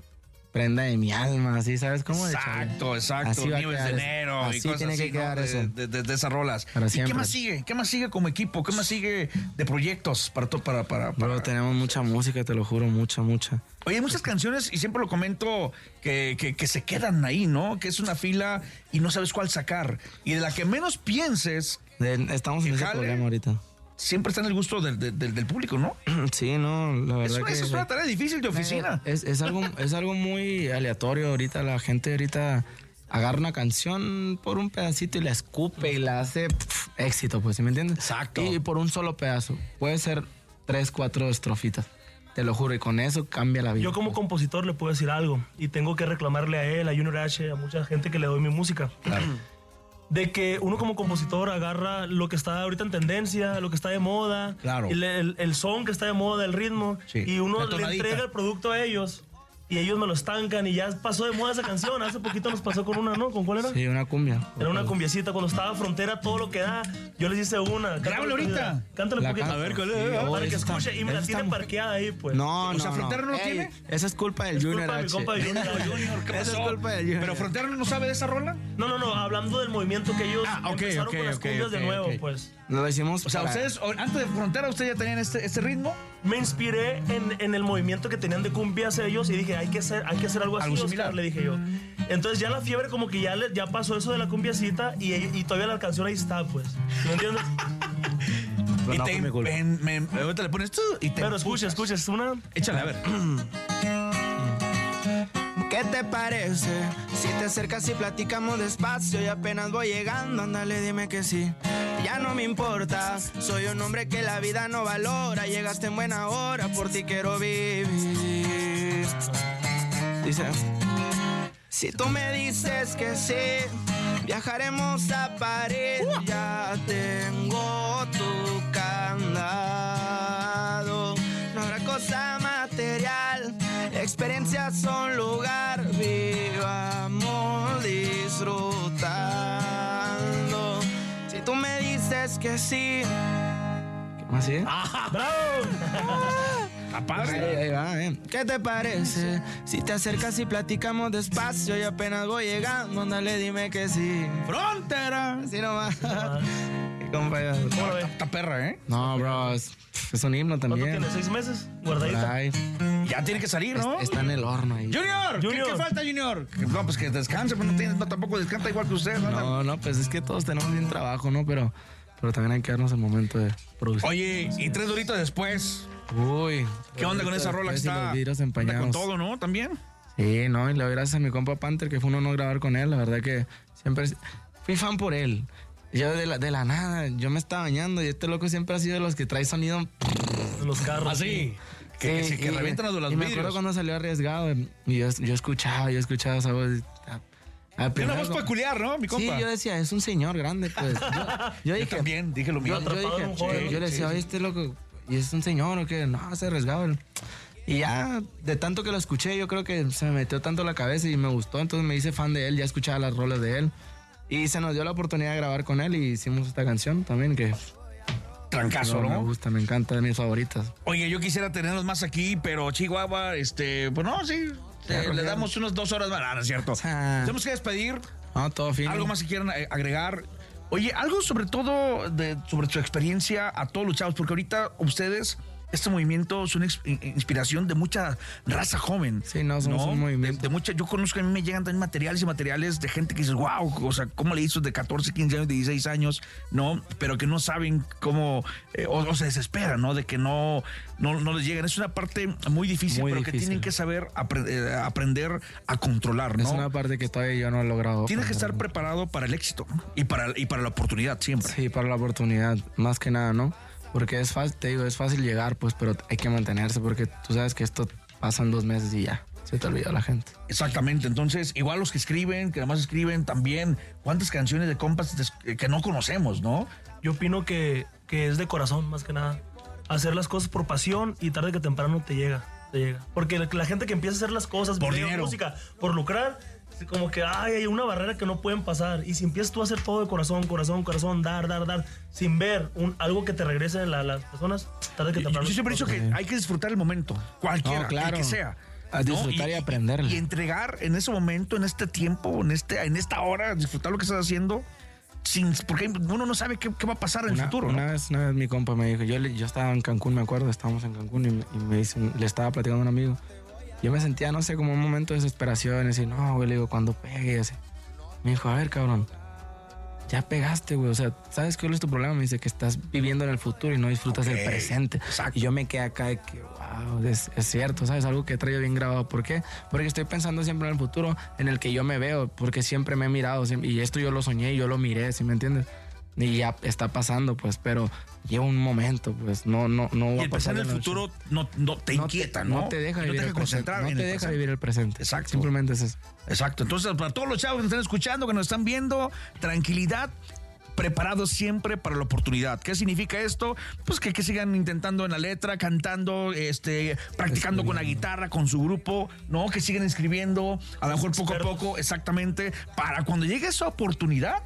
[0.54, 2.26] prenda de mi alma, así, ¿sabes cómo?
[2.28, 3.32] Exacto, exacto.
[3.32, 5.44] Así Nieves de enero y Así cosas tiene así, que quedar ¿no?
[5.44, 5.68] eso.
[5.68, 6.66] De, de- esas rolas.
[6.74, 7.64] Para ¿Y qué más sigue?
[7.66, 8.62] ¿Qué más sigue como equipo?
[8.64, 12.54] ¿Qué más sigue de proyectos para to- para, para, para- Bro, tenemos mucha música, te
[12.54, 13.62] lo juro, mucha, mucha.
[13.86, 17.80] Oye, hay muchas canciones, y siempre lo comento, que, que- que se quedan ahí, ¿no?
[17.80, 18.62] Que es una fila
[18.92, 19.98] y no sabes cuál sacar.
[20.24, 23.00] Y de la que menos pienses, De- estamos en ¿Y ese jale?
[23.00, 23.60] problema ahorita.
[24.04, 25.96] Siempre está en el gusto del, del- del- público, ¿no?
[26.32, 27.54] Sí, no, la verdad Eso, que...
[27.54, 29.02] eso es una tarea difícil de oficina.
[29.06, 31.64] Es, es algo, es algo muy aleatorio ahorita.
[31.64, 32.66] La gente ahorita
[33.10, 37.56] agarra una canción por un pedacito y la escupe y la hace pf, éxito, pues,
[37.58, 37.98] ¿sí me entiendes?
[37.98, 38.42] Exacto.
[38.42, 39.58] Y, por un solo pedazo.
[39.80, 40.24] Puede ser
[40.66, 41.86] tres, cuatro estrofitas.
[42.34, 43.84] Te lo juro, y con eso cambia la vida.
[43.84, 47.18] Yo como compositor le puedo decir algo y tengo que reclamarle a él, a Junior
[47.18, 48.90] H, a mucha gente que le doy mi música.
[50.10, 53.90] De que uno como compositor agarra lo que está ahorita en tendencia, lo que está
[53.90, 54.88] de moda, Claro.
[54.90, 58.22] el, el- el son que está de moda, el ritmo, Sí, y uno le entrega
[58.24, 59.24] el producto a ellos
[59.70, 62.02] y ellos me lo estancan y ya pasó de moda esa canción.
[62.04, 63.32] Hace poquito nos pasó con una, ¿no?
[63.32, 63.70] ¿Con cuál era?
[63.70, 64.40] Sí, una cumbia.
[64.60, 66.84] Era una cumbiecita cuando estaba frontera, todo lo que da.
[67.18, 67.94] Yo les hice una.
[67.94, 68.84] Cántale Grábalo ahorita.
[68.94, 69.48] Cántale un poquito.
[69.48, 69.60] canto.
[69.60, 69.96] A ver, ¿cuál es?
[69.96, 72.12] Sí, Para oh, que esa está- escuche y me la esa tiene está- parqueada ahí,
[72.12, 72.36] pues.
[72.36, 72.96] No, no, sea, no.
[72.98, 73.72] Frontera no lo tiene.
[73.88, 75.68] Esa es culpa del Es Junior culpa de mi compa Junior.
[75.92, 77.22] Junior, ¿qué Esa es culpa del Junior.
[77.22, 78.56] Pero Frontera no sabe de esa rola.
[78.78, 81.42] No, no, no, hablando del movimiento que ellos Ah, ok, empezaron ok, con las ok,
[81.42, 82.54] cumbias de nuevo, pues.
[82.70, 85.62] Lo hicimos O sea, para- ustedes, o- antes de Frontera, ustedes ya tenían este, este
[85.62, 85.96] ritmo.
[86.24, 89.80] Me inspiré en, en el movimiento que tenían de cumbias ellos y dije, hay que
[89.80, 91.14] hacer, hay que hacer algo así, Algo Oscar, similar.
[91.14, 91.58] le dije yo.
[92.10, 95.14] Entonces ya la fiebre como que ya, le- ya pasó eso de la cumbiacita y,
[95.14, 96.68] y todavía la canción ahí está, pues.
[97.06, 97.44] ¿Me entiendes?
[98.86, 99.50] Pero y no te, culpa.
[99.52, 101.22] en- me- ahorita le pones tú y te.
[101.22, 102.34] Pero escucha, escucha, es una...
[102.54, 102.96] Échale, a ver.
[105.70, 106.70] ¿Qué te parece?
[107.20, 111.52] Si te acercas y platicamos despacio y apenas voy llegando, ándale, dime que sí.
[112.04, 115.48] Ya no me importa, soy un hombre que la vida no valora.
[115.48, 119.08] Llegaste en buena hora, por ti quiero vivir.
[120.26, 120.44] Dice.
[121.70, 123.34] Si tú me dices que sí,
[124.26, 126.02] viajaremos a París.
[126.26, 130.04] Ya tengo tu candado.
[131.56, 133.54] No habrá cosa material,
[133.94, 135.84] experiencias son lugar.
[135.98, 138.83] Vivamos disfrutando.
[142.34, 143.02] Dices que sí,
[144.18, 144.62] ¿Qué más sigue?
[144.62, 145.30] ¡Bravo!
[146.94, 148.20] Está Ahí, ahí va, eh.
[148.30, 149.42] ¿Qué te parece?
[149.66, 154.26] Si te acercas y platicamos despacio y apenas voy llegando, ándale, dime que sí.
[154.46, 155.40] Frontera.
[155.40, 155.96] Así nomás.
[155.96, 157.42] Qué compa.
[157.42, 158.80] Esta perra, ¿eh?
[158.88, 159.72] No, bro, es,
[160.12, 161.00] es un himno ¿Cuánto también.
[161.00, 161.12] tiene?
[161.12, 161.68] ¿Seis meses?
[161.84, 162.32] Guardadita.
[162.32, 162.52] ahí.
[163.10, 164.00] Ya tiene que salir, ¿no?
[164.00, 164.86] Está en el horno ahí.
[164.94, 165.68] Junior, ¿qué- Junior.
[165.72, 166.48] ¿Qué, falta, Junior?
[166.68, 169.18] No, pues que descanse, pero no, tiene, tampoco descansa igual que usted.
[169.18, 169.32] ¿no?
[169.32, 171.44] No, no, pues es que todos tenemos bien trabajo, ¿no?
[171.44, 171.74] Pero,
[172.24, 174.08] pero también hay que darnos el momento de producir.
[174.08, 175.90] Oye, y tres doritos después.
[176.16, 176.66] Uy.
[176.96, 178.06] ¿Qué onda con esa rola que está?
[178.06, 178.82] Los vidrios anda empañados.
[178.82, 179.38] con todo, ¿no?
[179.38, 179.72] También.
[180.16, 182.62] Sí, no, y le doy gracias a mi compa Panther, que fue un honor grabar
[182.62, 182.92] con él.
[182.92, 183.46] La verdad que
[183.82, 184.06] siempre
[184.64, 185.44] fui fan por él.
[185.92, 188.80] Yo de la, de la nada, yo me estaba bañando y este loco siempre ha
[188.80, 189.80] sido de los que trae sonido.
[189.82, 191.12] En los carros.
[191.12, 191.56] Así.
[192.00, 194.50] Que, que, Sí, que y- revientan los Y me acuerdo cuando salió arriesgado
[194.86, 196.70] y yo, yo escuchaba, yo escuchaba esa voz.
[197.78, 198.98] Y- a- a Tiene una voz peculiar, ¿no?
[198.98, 199.40] Mi Sí, compa.
[199.40, 200.94] yo decía, es un señor grande, pues.
[200.94, 202.90] Yo, yo Yo dije, también dije lo yo, mismo.
[202.92, 204.76] yo en dije, un joven, yo le decía, oye, este loco,
[205.10, 206.06] ¿y es un señor o qué?
[206.08, 206.86] No, se arriesgado.
[206.86, 207.00] él.
[207.66, 210.74] Y ya, de tanto que lo escuché, yo creo que se me metió tanto la
[210.74, 213.58] cabeza y me gustó, entonces me hice fan de él, ya escuchaba las rolas de
[213.60, 213.72] él.
[214.30, 217.36] Y se nos dio la oportunidad de grabar con él y hicimos esta canción también
[217.36, 217.54] que
[218.50, 220.72] Trancazo, no, me gusta, me encanta, de mis favoritas.
[220.84, 224.52] Oye, yo quisiera tenerlos más aquí, pero Chihuahua, este, pues no, sí.
[224.88, 226.22] Le damos unas dos horas más.
[226.24, 226.74] Ah, no es cierto.
[226.84, 227.22] Ah.
[227.22, 228.00] Tenemos que despedir.
[228.36, 228.88] No, todo fin.
[228.88, 230.24] Algo más que quieran eh, agregar.
[230.70, 235.38] Oye, algo sobre todo de, sobre su experiencia a todos los chavos, porque ahorita ustedes,
[235.74, 236.68] este movimiento es una
[237.02, 239.24] inspiración de mucha raza joven.
[239.26, 240.38] Sí, no, somos un movimiento.
[240.38, 243.16] De, de mucha, yo conozco, a mí me llegan también materiales y materiales de gente
[243.16, 246.22] que dice, wow, o sea, ¿cómo le hizo de 14, 15 años, de 16 años?
[246.52, 246.82] ¿No?
[247.00, 249.94] Pero que no saben cómo, eh, o, o se desesperan, ¿no?
[249.94, 250.64] De que no,
[251.00, 251.66] no, no les llegan.
[251.66, 255.78] Es una parte muy difícil, Muy pero que tienen que saber apre- eh, aprender a
[255.78, 256.44] controlar, ¿no?
[256.44, 258.06] Es una parte que todavía yo no he logrado.
[258.06, 261.52] Tienes que estar preparado para el éxito y para, y para la oportunidad siempre.
[261.52, 263.54] Sí, para la oportunidad, más que nada, ¿no?
[263.94, 267.34] Porque es fácil, te digo, es fácil llegar, pues, pero hay que mantenerse porque tú
[267.34, 267.88] sabes que esto
[268.20, 270.32] pasa en dos meses y ya, se te olvida la gente.
[270.50, 271.08] Exactamente.
[271.08, 275.68] Entonces, igual los que escriben, que además escriben también, ¿cuántas canciones de compas des- que
[275.68, 276.68] no conocemos, no?
[277.04, 279.40] Yo opino que, que es de corazón, más que nada.
[279.90, 282.44] Hacer las cosas por pasión y tarde que temprano te llega.
[282.72, 283.00] Te llega.
[283.14, 285.26] Porque la, la gente que empieza a hacer las cosas, Por video, dinero.
[285.26, 286.40] música, por lucrar,
[286.80, 289.04] es como que ay, hay una barrera que no pueden pasar.
[289.08, 292.38] Y si empiezas tú a hacer todo de corazón, corazón, corazón, dar, dar, dar, sin
[292.40, 295.48] ver un, algo que te regrese a la- las personas, tarde que Yo, temprano.
[295.48, 298.08] yo siempre he dicho que hay que disfrutar el momento, cualquiera, No, claro.
[298.10, 298.56] el que sea.
[298.92, 300.10] A disfrutar y aprenderle.
[300.14, 303.98] Y entregar en ese momento, en este tiempo, en, este, en esta hora, disfrutar lo
[303.98, 304.64] que estás haciendo,
[305.24, 307.68] sin, porque uno no sabe qué, qué va a pasar en el Una, futuro.
[307.68, 307.74] ¿no?
[307.74, 310.50] una vez, una vez mi compa me dijo, yo, yo estaba en Cancún, me acuerdo,
[310.50, 313.18] estábamos en Cancún y, me- y me dice, le estaba platicando a un amigo.
[313.84, 316.56] Yo me sentía, no sé, como un momento de desesperación, y decir, no, güey, le
[316.56, 317.54] digo, cuando pegue, y así.
[318.24, 319.06] Me dijo, a ver, cabrón,
[320.10, 320.90] ya pegaste, güey.
[320.90, 322.14] O sea, ¿sabes cuál es tu problema?
[322.14, 324.98] Me dice que estás viviendo en el futuro y no disfrutas Ok, el presente.
[324.98, 325.38] exacto.
[325.38, 328.06] Y yo me quedé acá de que, wow, es, es cierto, ¿sabes?
[328.06, 329.08] Algo que he traído bien grabado.
[329.10, 329.44] ¿Por qué?
[329.72, 332.96] Porque estoy pensando siempre en el futuro en el que yo me veo, porque siempre
[332.96, 333.44] me he mirado.
[333.64, 335.66] Y esto yo lo soñé, yo lo miré, ¿sí me entiendes?
[336.16, 337.90] Y ya está pasando, pues, pero
[338.30, 340.68] lleva un momento, pues, no, no, no va Y a el pasar pensar en el
[340.84, 342.62] futuro no, no te No inquieta, ¿no?
[342.62, 343.66] No te deja no vivir te el deja presente.
[343.66, 345.02] concentrar No te el deja vivir el presente.
[345.02, 345.32] Exacto.
[345.32, 345.98] Simplemente es eso.
[346.28, 346.64] Exacto.
[346.64, 350.12] Entonces, para todos los chavos que nos están escuchando, que nos están viendo, tranquilidad.
[350.76, 352.60] preparados siempre para la oportunidad.
[352.60, 353.56] ¿Qué significa esto?
[353.86, 358.48] Pues que, que sigan intentando en la letra, cantando, este, practicando con la guitarra, con
[358.48, 359.48] su grupo, ¿no?
[359.50, 364.42] Que sigan escribiendo, a lo mejor poco a poco, exactamente, para cuando llegue esa oportunidad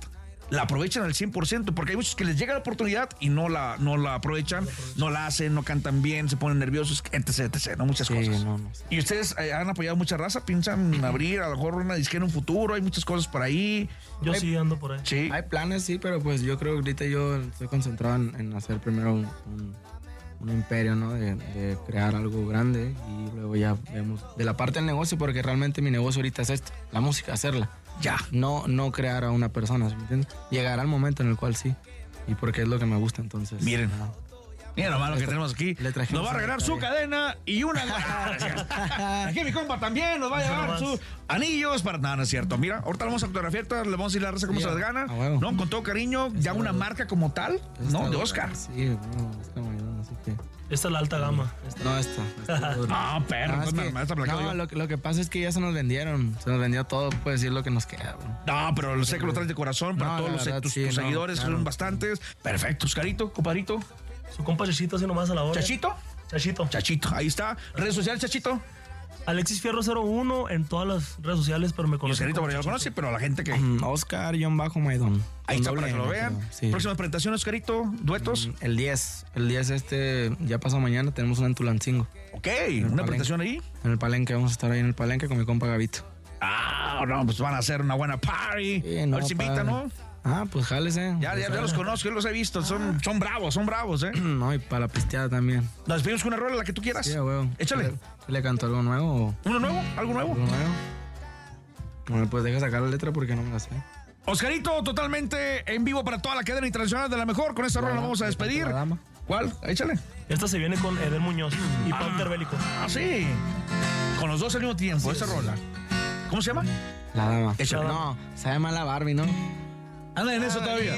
[0.49, 3.75] la aprovechan al 100%, porque hay muchos que les llega la oportunidad y no la,
[3.79, 7.85] no la aprovechan, no la hacen, no cantan bien, se ponen nerviosos, etc, etc, ¿no?
[7.85, 8.43] Muchas Sí, cosas.
[8.45, 8.71] no, no.
[8.89, 12.23] Y ustedes eh, han apoyado mucha raza, piensan abrir a lo mejor una disquera en
[12.23, 13.89] un futuro, hay muchas cosas por ahí.
[14.21, 14.99] Yo sí ando por ahí.
[15.03, 15.29] Sí.
[15.33, 18.79] Hay planes, sí, pero pues yo creo que ahorita yo estoy concentrado en, en hacer
[18.79, 19.75] primero un, un-
[20.39, 21.13] un imperio, ¿no?
[21.13, 25.41] De, de crear algo grande y luego ya vemos de la parte del negocio, porque
[25.41, 27.71] realmente mi negocio ahorita es esto, la música, hacerla.
[28.01, 28.17] Ya.
[28.31, 30.33] No, no crear a una persona, ¿sí ¿me entiendes?
[30.51, 31.75] Llegar al momento en el cual sí.
[32.27, 33.61] Y porque es lo que me gusta, entonces.
[33.63, 33.91] Miren.
[33.91, 34.11] ajá.
[34.77, 35.75] Mira nomás lo que tenemos aquí.
[36.11, 37.81] Nos va a regalar su cadena y una.
[39.27, 41.97] aquí mi compa también nos va a llevar sus anillos para.
[41.97, 42.59] No, no es cierto.
[42.59, 44.77] Mira, ahorita vamos a fotografiar, le vamos a decir la raza cómo Sí, se las
[44.77, 45.05] gana.
[45.07, 47.59] No, con todo cariño, ya una marca como tal,
[47.91, 48.11] ¿no?
[48.11, 48.55] De Oscar.
[48.55, 48.85] Sí,
[49.17, 50.35] no, está muy bien, así que.
[50.69, 51.51] Esta es la alta gama.
[51.67, 52.21] Esta- No, esta.
[52.41, 52.93] esta es dura.
[52.93, 54.87] Ah, perro, No, pues es que- me- esta me la quedo no, lo, que- lo
[54.89, 56.35] que pasa es que ya se nos vendieron.
[56.43, 58.27] Se nos vendió todo, pues decir lo que nos queda, bro.
[58.45, 60.73] No, pero lo sé que lo traes de corazón para No, todos los, verdad, tus,
[60.73, 61.55] sí, tus no, seguidores, que claro.
[61.57, 62.21] son bastantes.
[62.43, 63.79] Perfecto, Oscarito, compadrito.
[64.35, 65.59] Su compa Chachito así nomás a la hora.
[65.59, 65.95] Chachito,
[66.29, 66.67] Chachito.
[66.69, 67.55] Chachito, ahí está.
[67.73, 68.61] Redes sociales, Chachito.
[69.25, 72.55] Alexis Fierro 01 en todas las redes sociales, pero me Y conocen Oscarito, por ahí
[72.55, 73.53] lo conoce, pero la gente que.
[73.53, 75.23] Mm, Oscar-Maidón.
[75.47, 76.39] Ahí Con está doble para que lo vean.
[76.51, 76.69] sí.
[76.69, 78.47] Próxima presentación, Oscarito, duetos.
[78.47, 79.25] Mm, El 10.
[79.35, 82.07] El 10 este, ya pasó mañana, tenemos una en Tulancingo.
[82.33, 82.47] Ok,
[82.85, 83.61] una presentación ahí.
[83.83, 85.99] En el palenque, vamos a estar ahí en el palenque con mi compa Gavito.
[86.39, 88.81] Ah, no, pues van a hacer una buena party.
[88.81, 89.65] Sí, a no, ver si invitan.
[89.65, 89.91] ¿no?
[90.23, 91.15] Ah, pues jálese.
[91.19, 92.61] Ya, ya, ya los conozco, yo los he visto.
[92.63, 94.11] Son, son bravos, son bravos, ¿eh?
[94.21, 95.67] No, y para la pisteada también.
[95.85, 97.05] Nos despedimos con una rola, la que tú quieras.
[97.05, 97.49] Sí, huevo.
[97.57, 97.93] Échale.
[98.25, 99.81] ¿Qué le canto algo nuevo o ¿Uno nuevo?
[99.97, 100.33] ¿Algo nuevo?
[100.33, 100.71] algo nuevo?
[102.09, 103.69] Bueno, pues deja sacar la letra porque no me la sé.
[104.25, 107.53] Oscarito, totalmente en vivo para toda la cadena internacional de la mejor.
[107.55, 108.65] Con esta rola nos vamos a despedir.
[108.65, 108.97] La dama.
[109.25, 109.53] ¿Cuál?
[109.63, 109.99] Échale.
[110.27, 111.53] Esta se viene con Eden Muñoz
[111.85, 112.55] y Panther Bélico.
[112.81, 113.25] Ah, sí.
[114.19, 115.55] Con los dos al mismo tiempo, esa rola.
[116.29, 116.63] ¿Cómo se llama?
[117.13, 117.55] La dama.
[117.57, 117.87] Échale.
[117.87, 119.25] No, se llama la Barbie, ¿no?
[120.17, 120.95] Anda en eso todavía.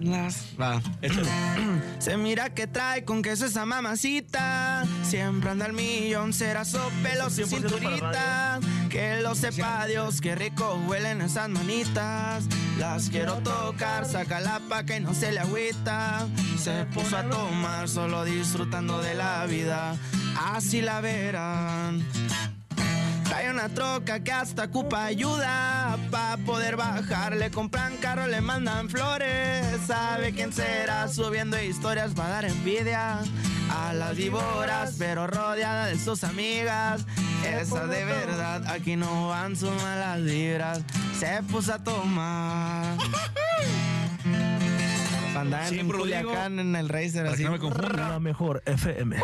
[0.00, 0.54] Las.
[0.60, 0.82] Va.
[1.98, 4.84] Se mira que trae con queso esa mamacita.
[5.02, 8.60] Siempre anda al millón, será so pelo sin 100% para cinturita.
[8.90, 12.44] Que lo sepa Dios, qué rico huelen esas manitas.
[12.78, 16.28] Las quiero tocar, saca la paca y no se le agüita.
[16.58, 19.96] Se puso a tomar, solo disfrutando de la vida.
[20.36, 22.04] Así la verán.
[23.38, 28.90] Trae una troca que hasta ocupa ayuda Pa' poder bajar, le compran carro, le mandan
[28.90, 29.64] flores.
[29.86, 33.20] Sabe quién será subiendo historias para dar envidia
[33.70, 37.06] A las víboras, pero rodeada de sus amigas.
[37.46, 40.80] Esas de verdad, aquí no van sus malas vibras.
[41.16, 42.96] Se puso a tomar.
[45.36, 47.44] Andar en Culiacán en el racer Para que así.
[47.44, 48.08] no me confunda.
[48.08, 49.16] La mejor FM.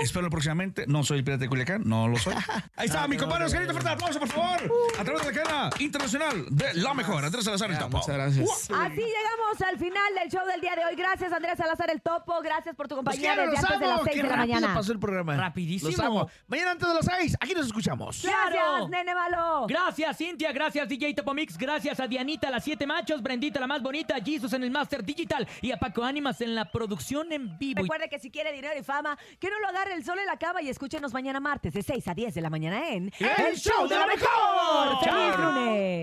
[0.00, 0.84] Espero próximamente.
[0.86, 2.34] No soy el pirata de Culiacán, no lo soy.
[2.76, 4.72] Ahí está, mi compadre Oscarito, fuerte aplauso, por favor.
[4.98, 7.24] A través de la cadena internacional de la mejor.
[7.24, 7.98] Andrés Salazar, el topo.
[7.98, 8.70] muchas gracias.
[8.70, 10.94] Así llegamos al final del show del día de hoy.
[10.96, 12.40] Gracias, Andrés Salazar el Topo.
[12.42, 14.04] Gracias por tu compañía quiero, desde los antes de las amo.
[14.04, 14.74] 6 Qué de la rápido mañana.
[14.74, 15.36] pasó el programa.
[15.36, 15.90] Rapidísimo.
[15.90, 16.30] Los amo.
[16.46, 18.22] Mañana antes de las 6, aquí nos escuchamos.
[18.22, 19.66] Gracias, nene malo.
[19.68, 20.52] Gracias, Cintia.
[20.52, 21.56] Gracias, DJ Topomix.
[21.56, 23.22] Gracias a Dianita, las siete machos.
[23.22, 24.16] Brendita, la más bonita.
[24.24, 25.46] Jesus en el Master Digital.
[25.60, 27.82] Y a Paco Ánimas en la producción en vivo.
[27.82, 30.36] Recuerde que si quiere dinero y fama, que no lo agarre el sol en la
[30.36, 33.86] cama y escúchenos mañana martes de 6 a 10 de la mañana en El show
[33.86, 35.04] de la mejor.
[35.04, 35.98] ¡Feliz lunes!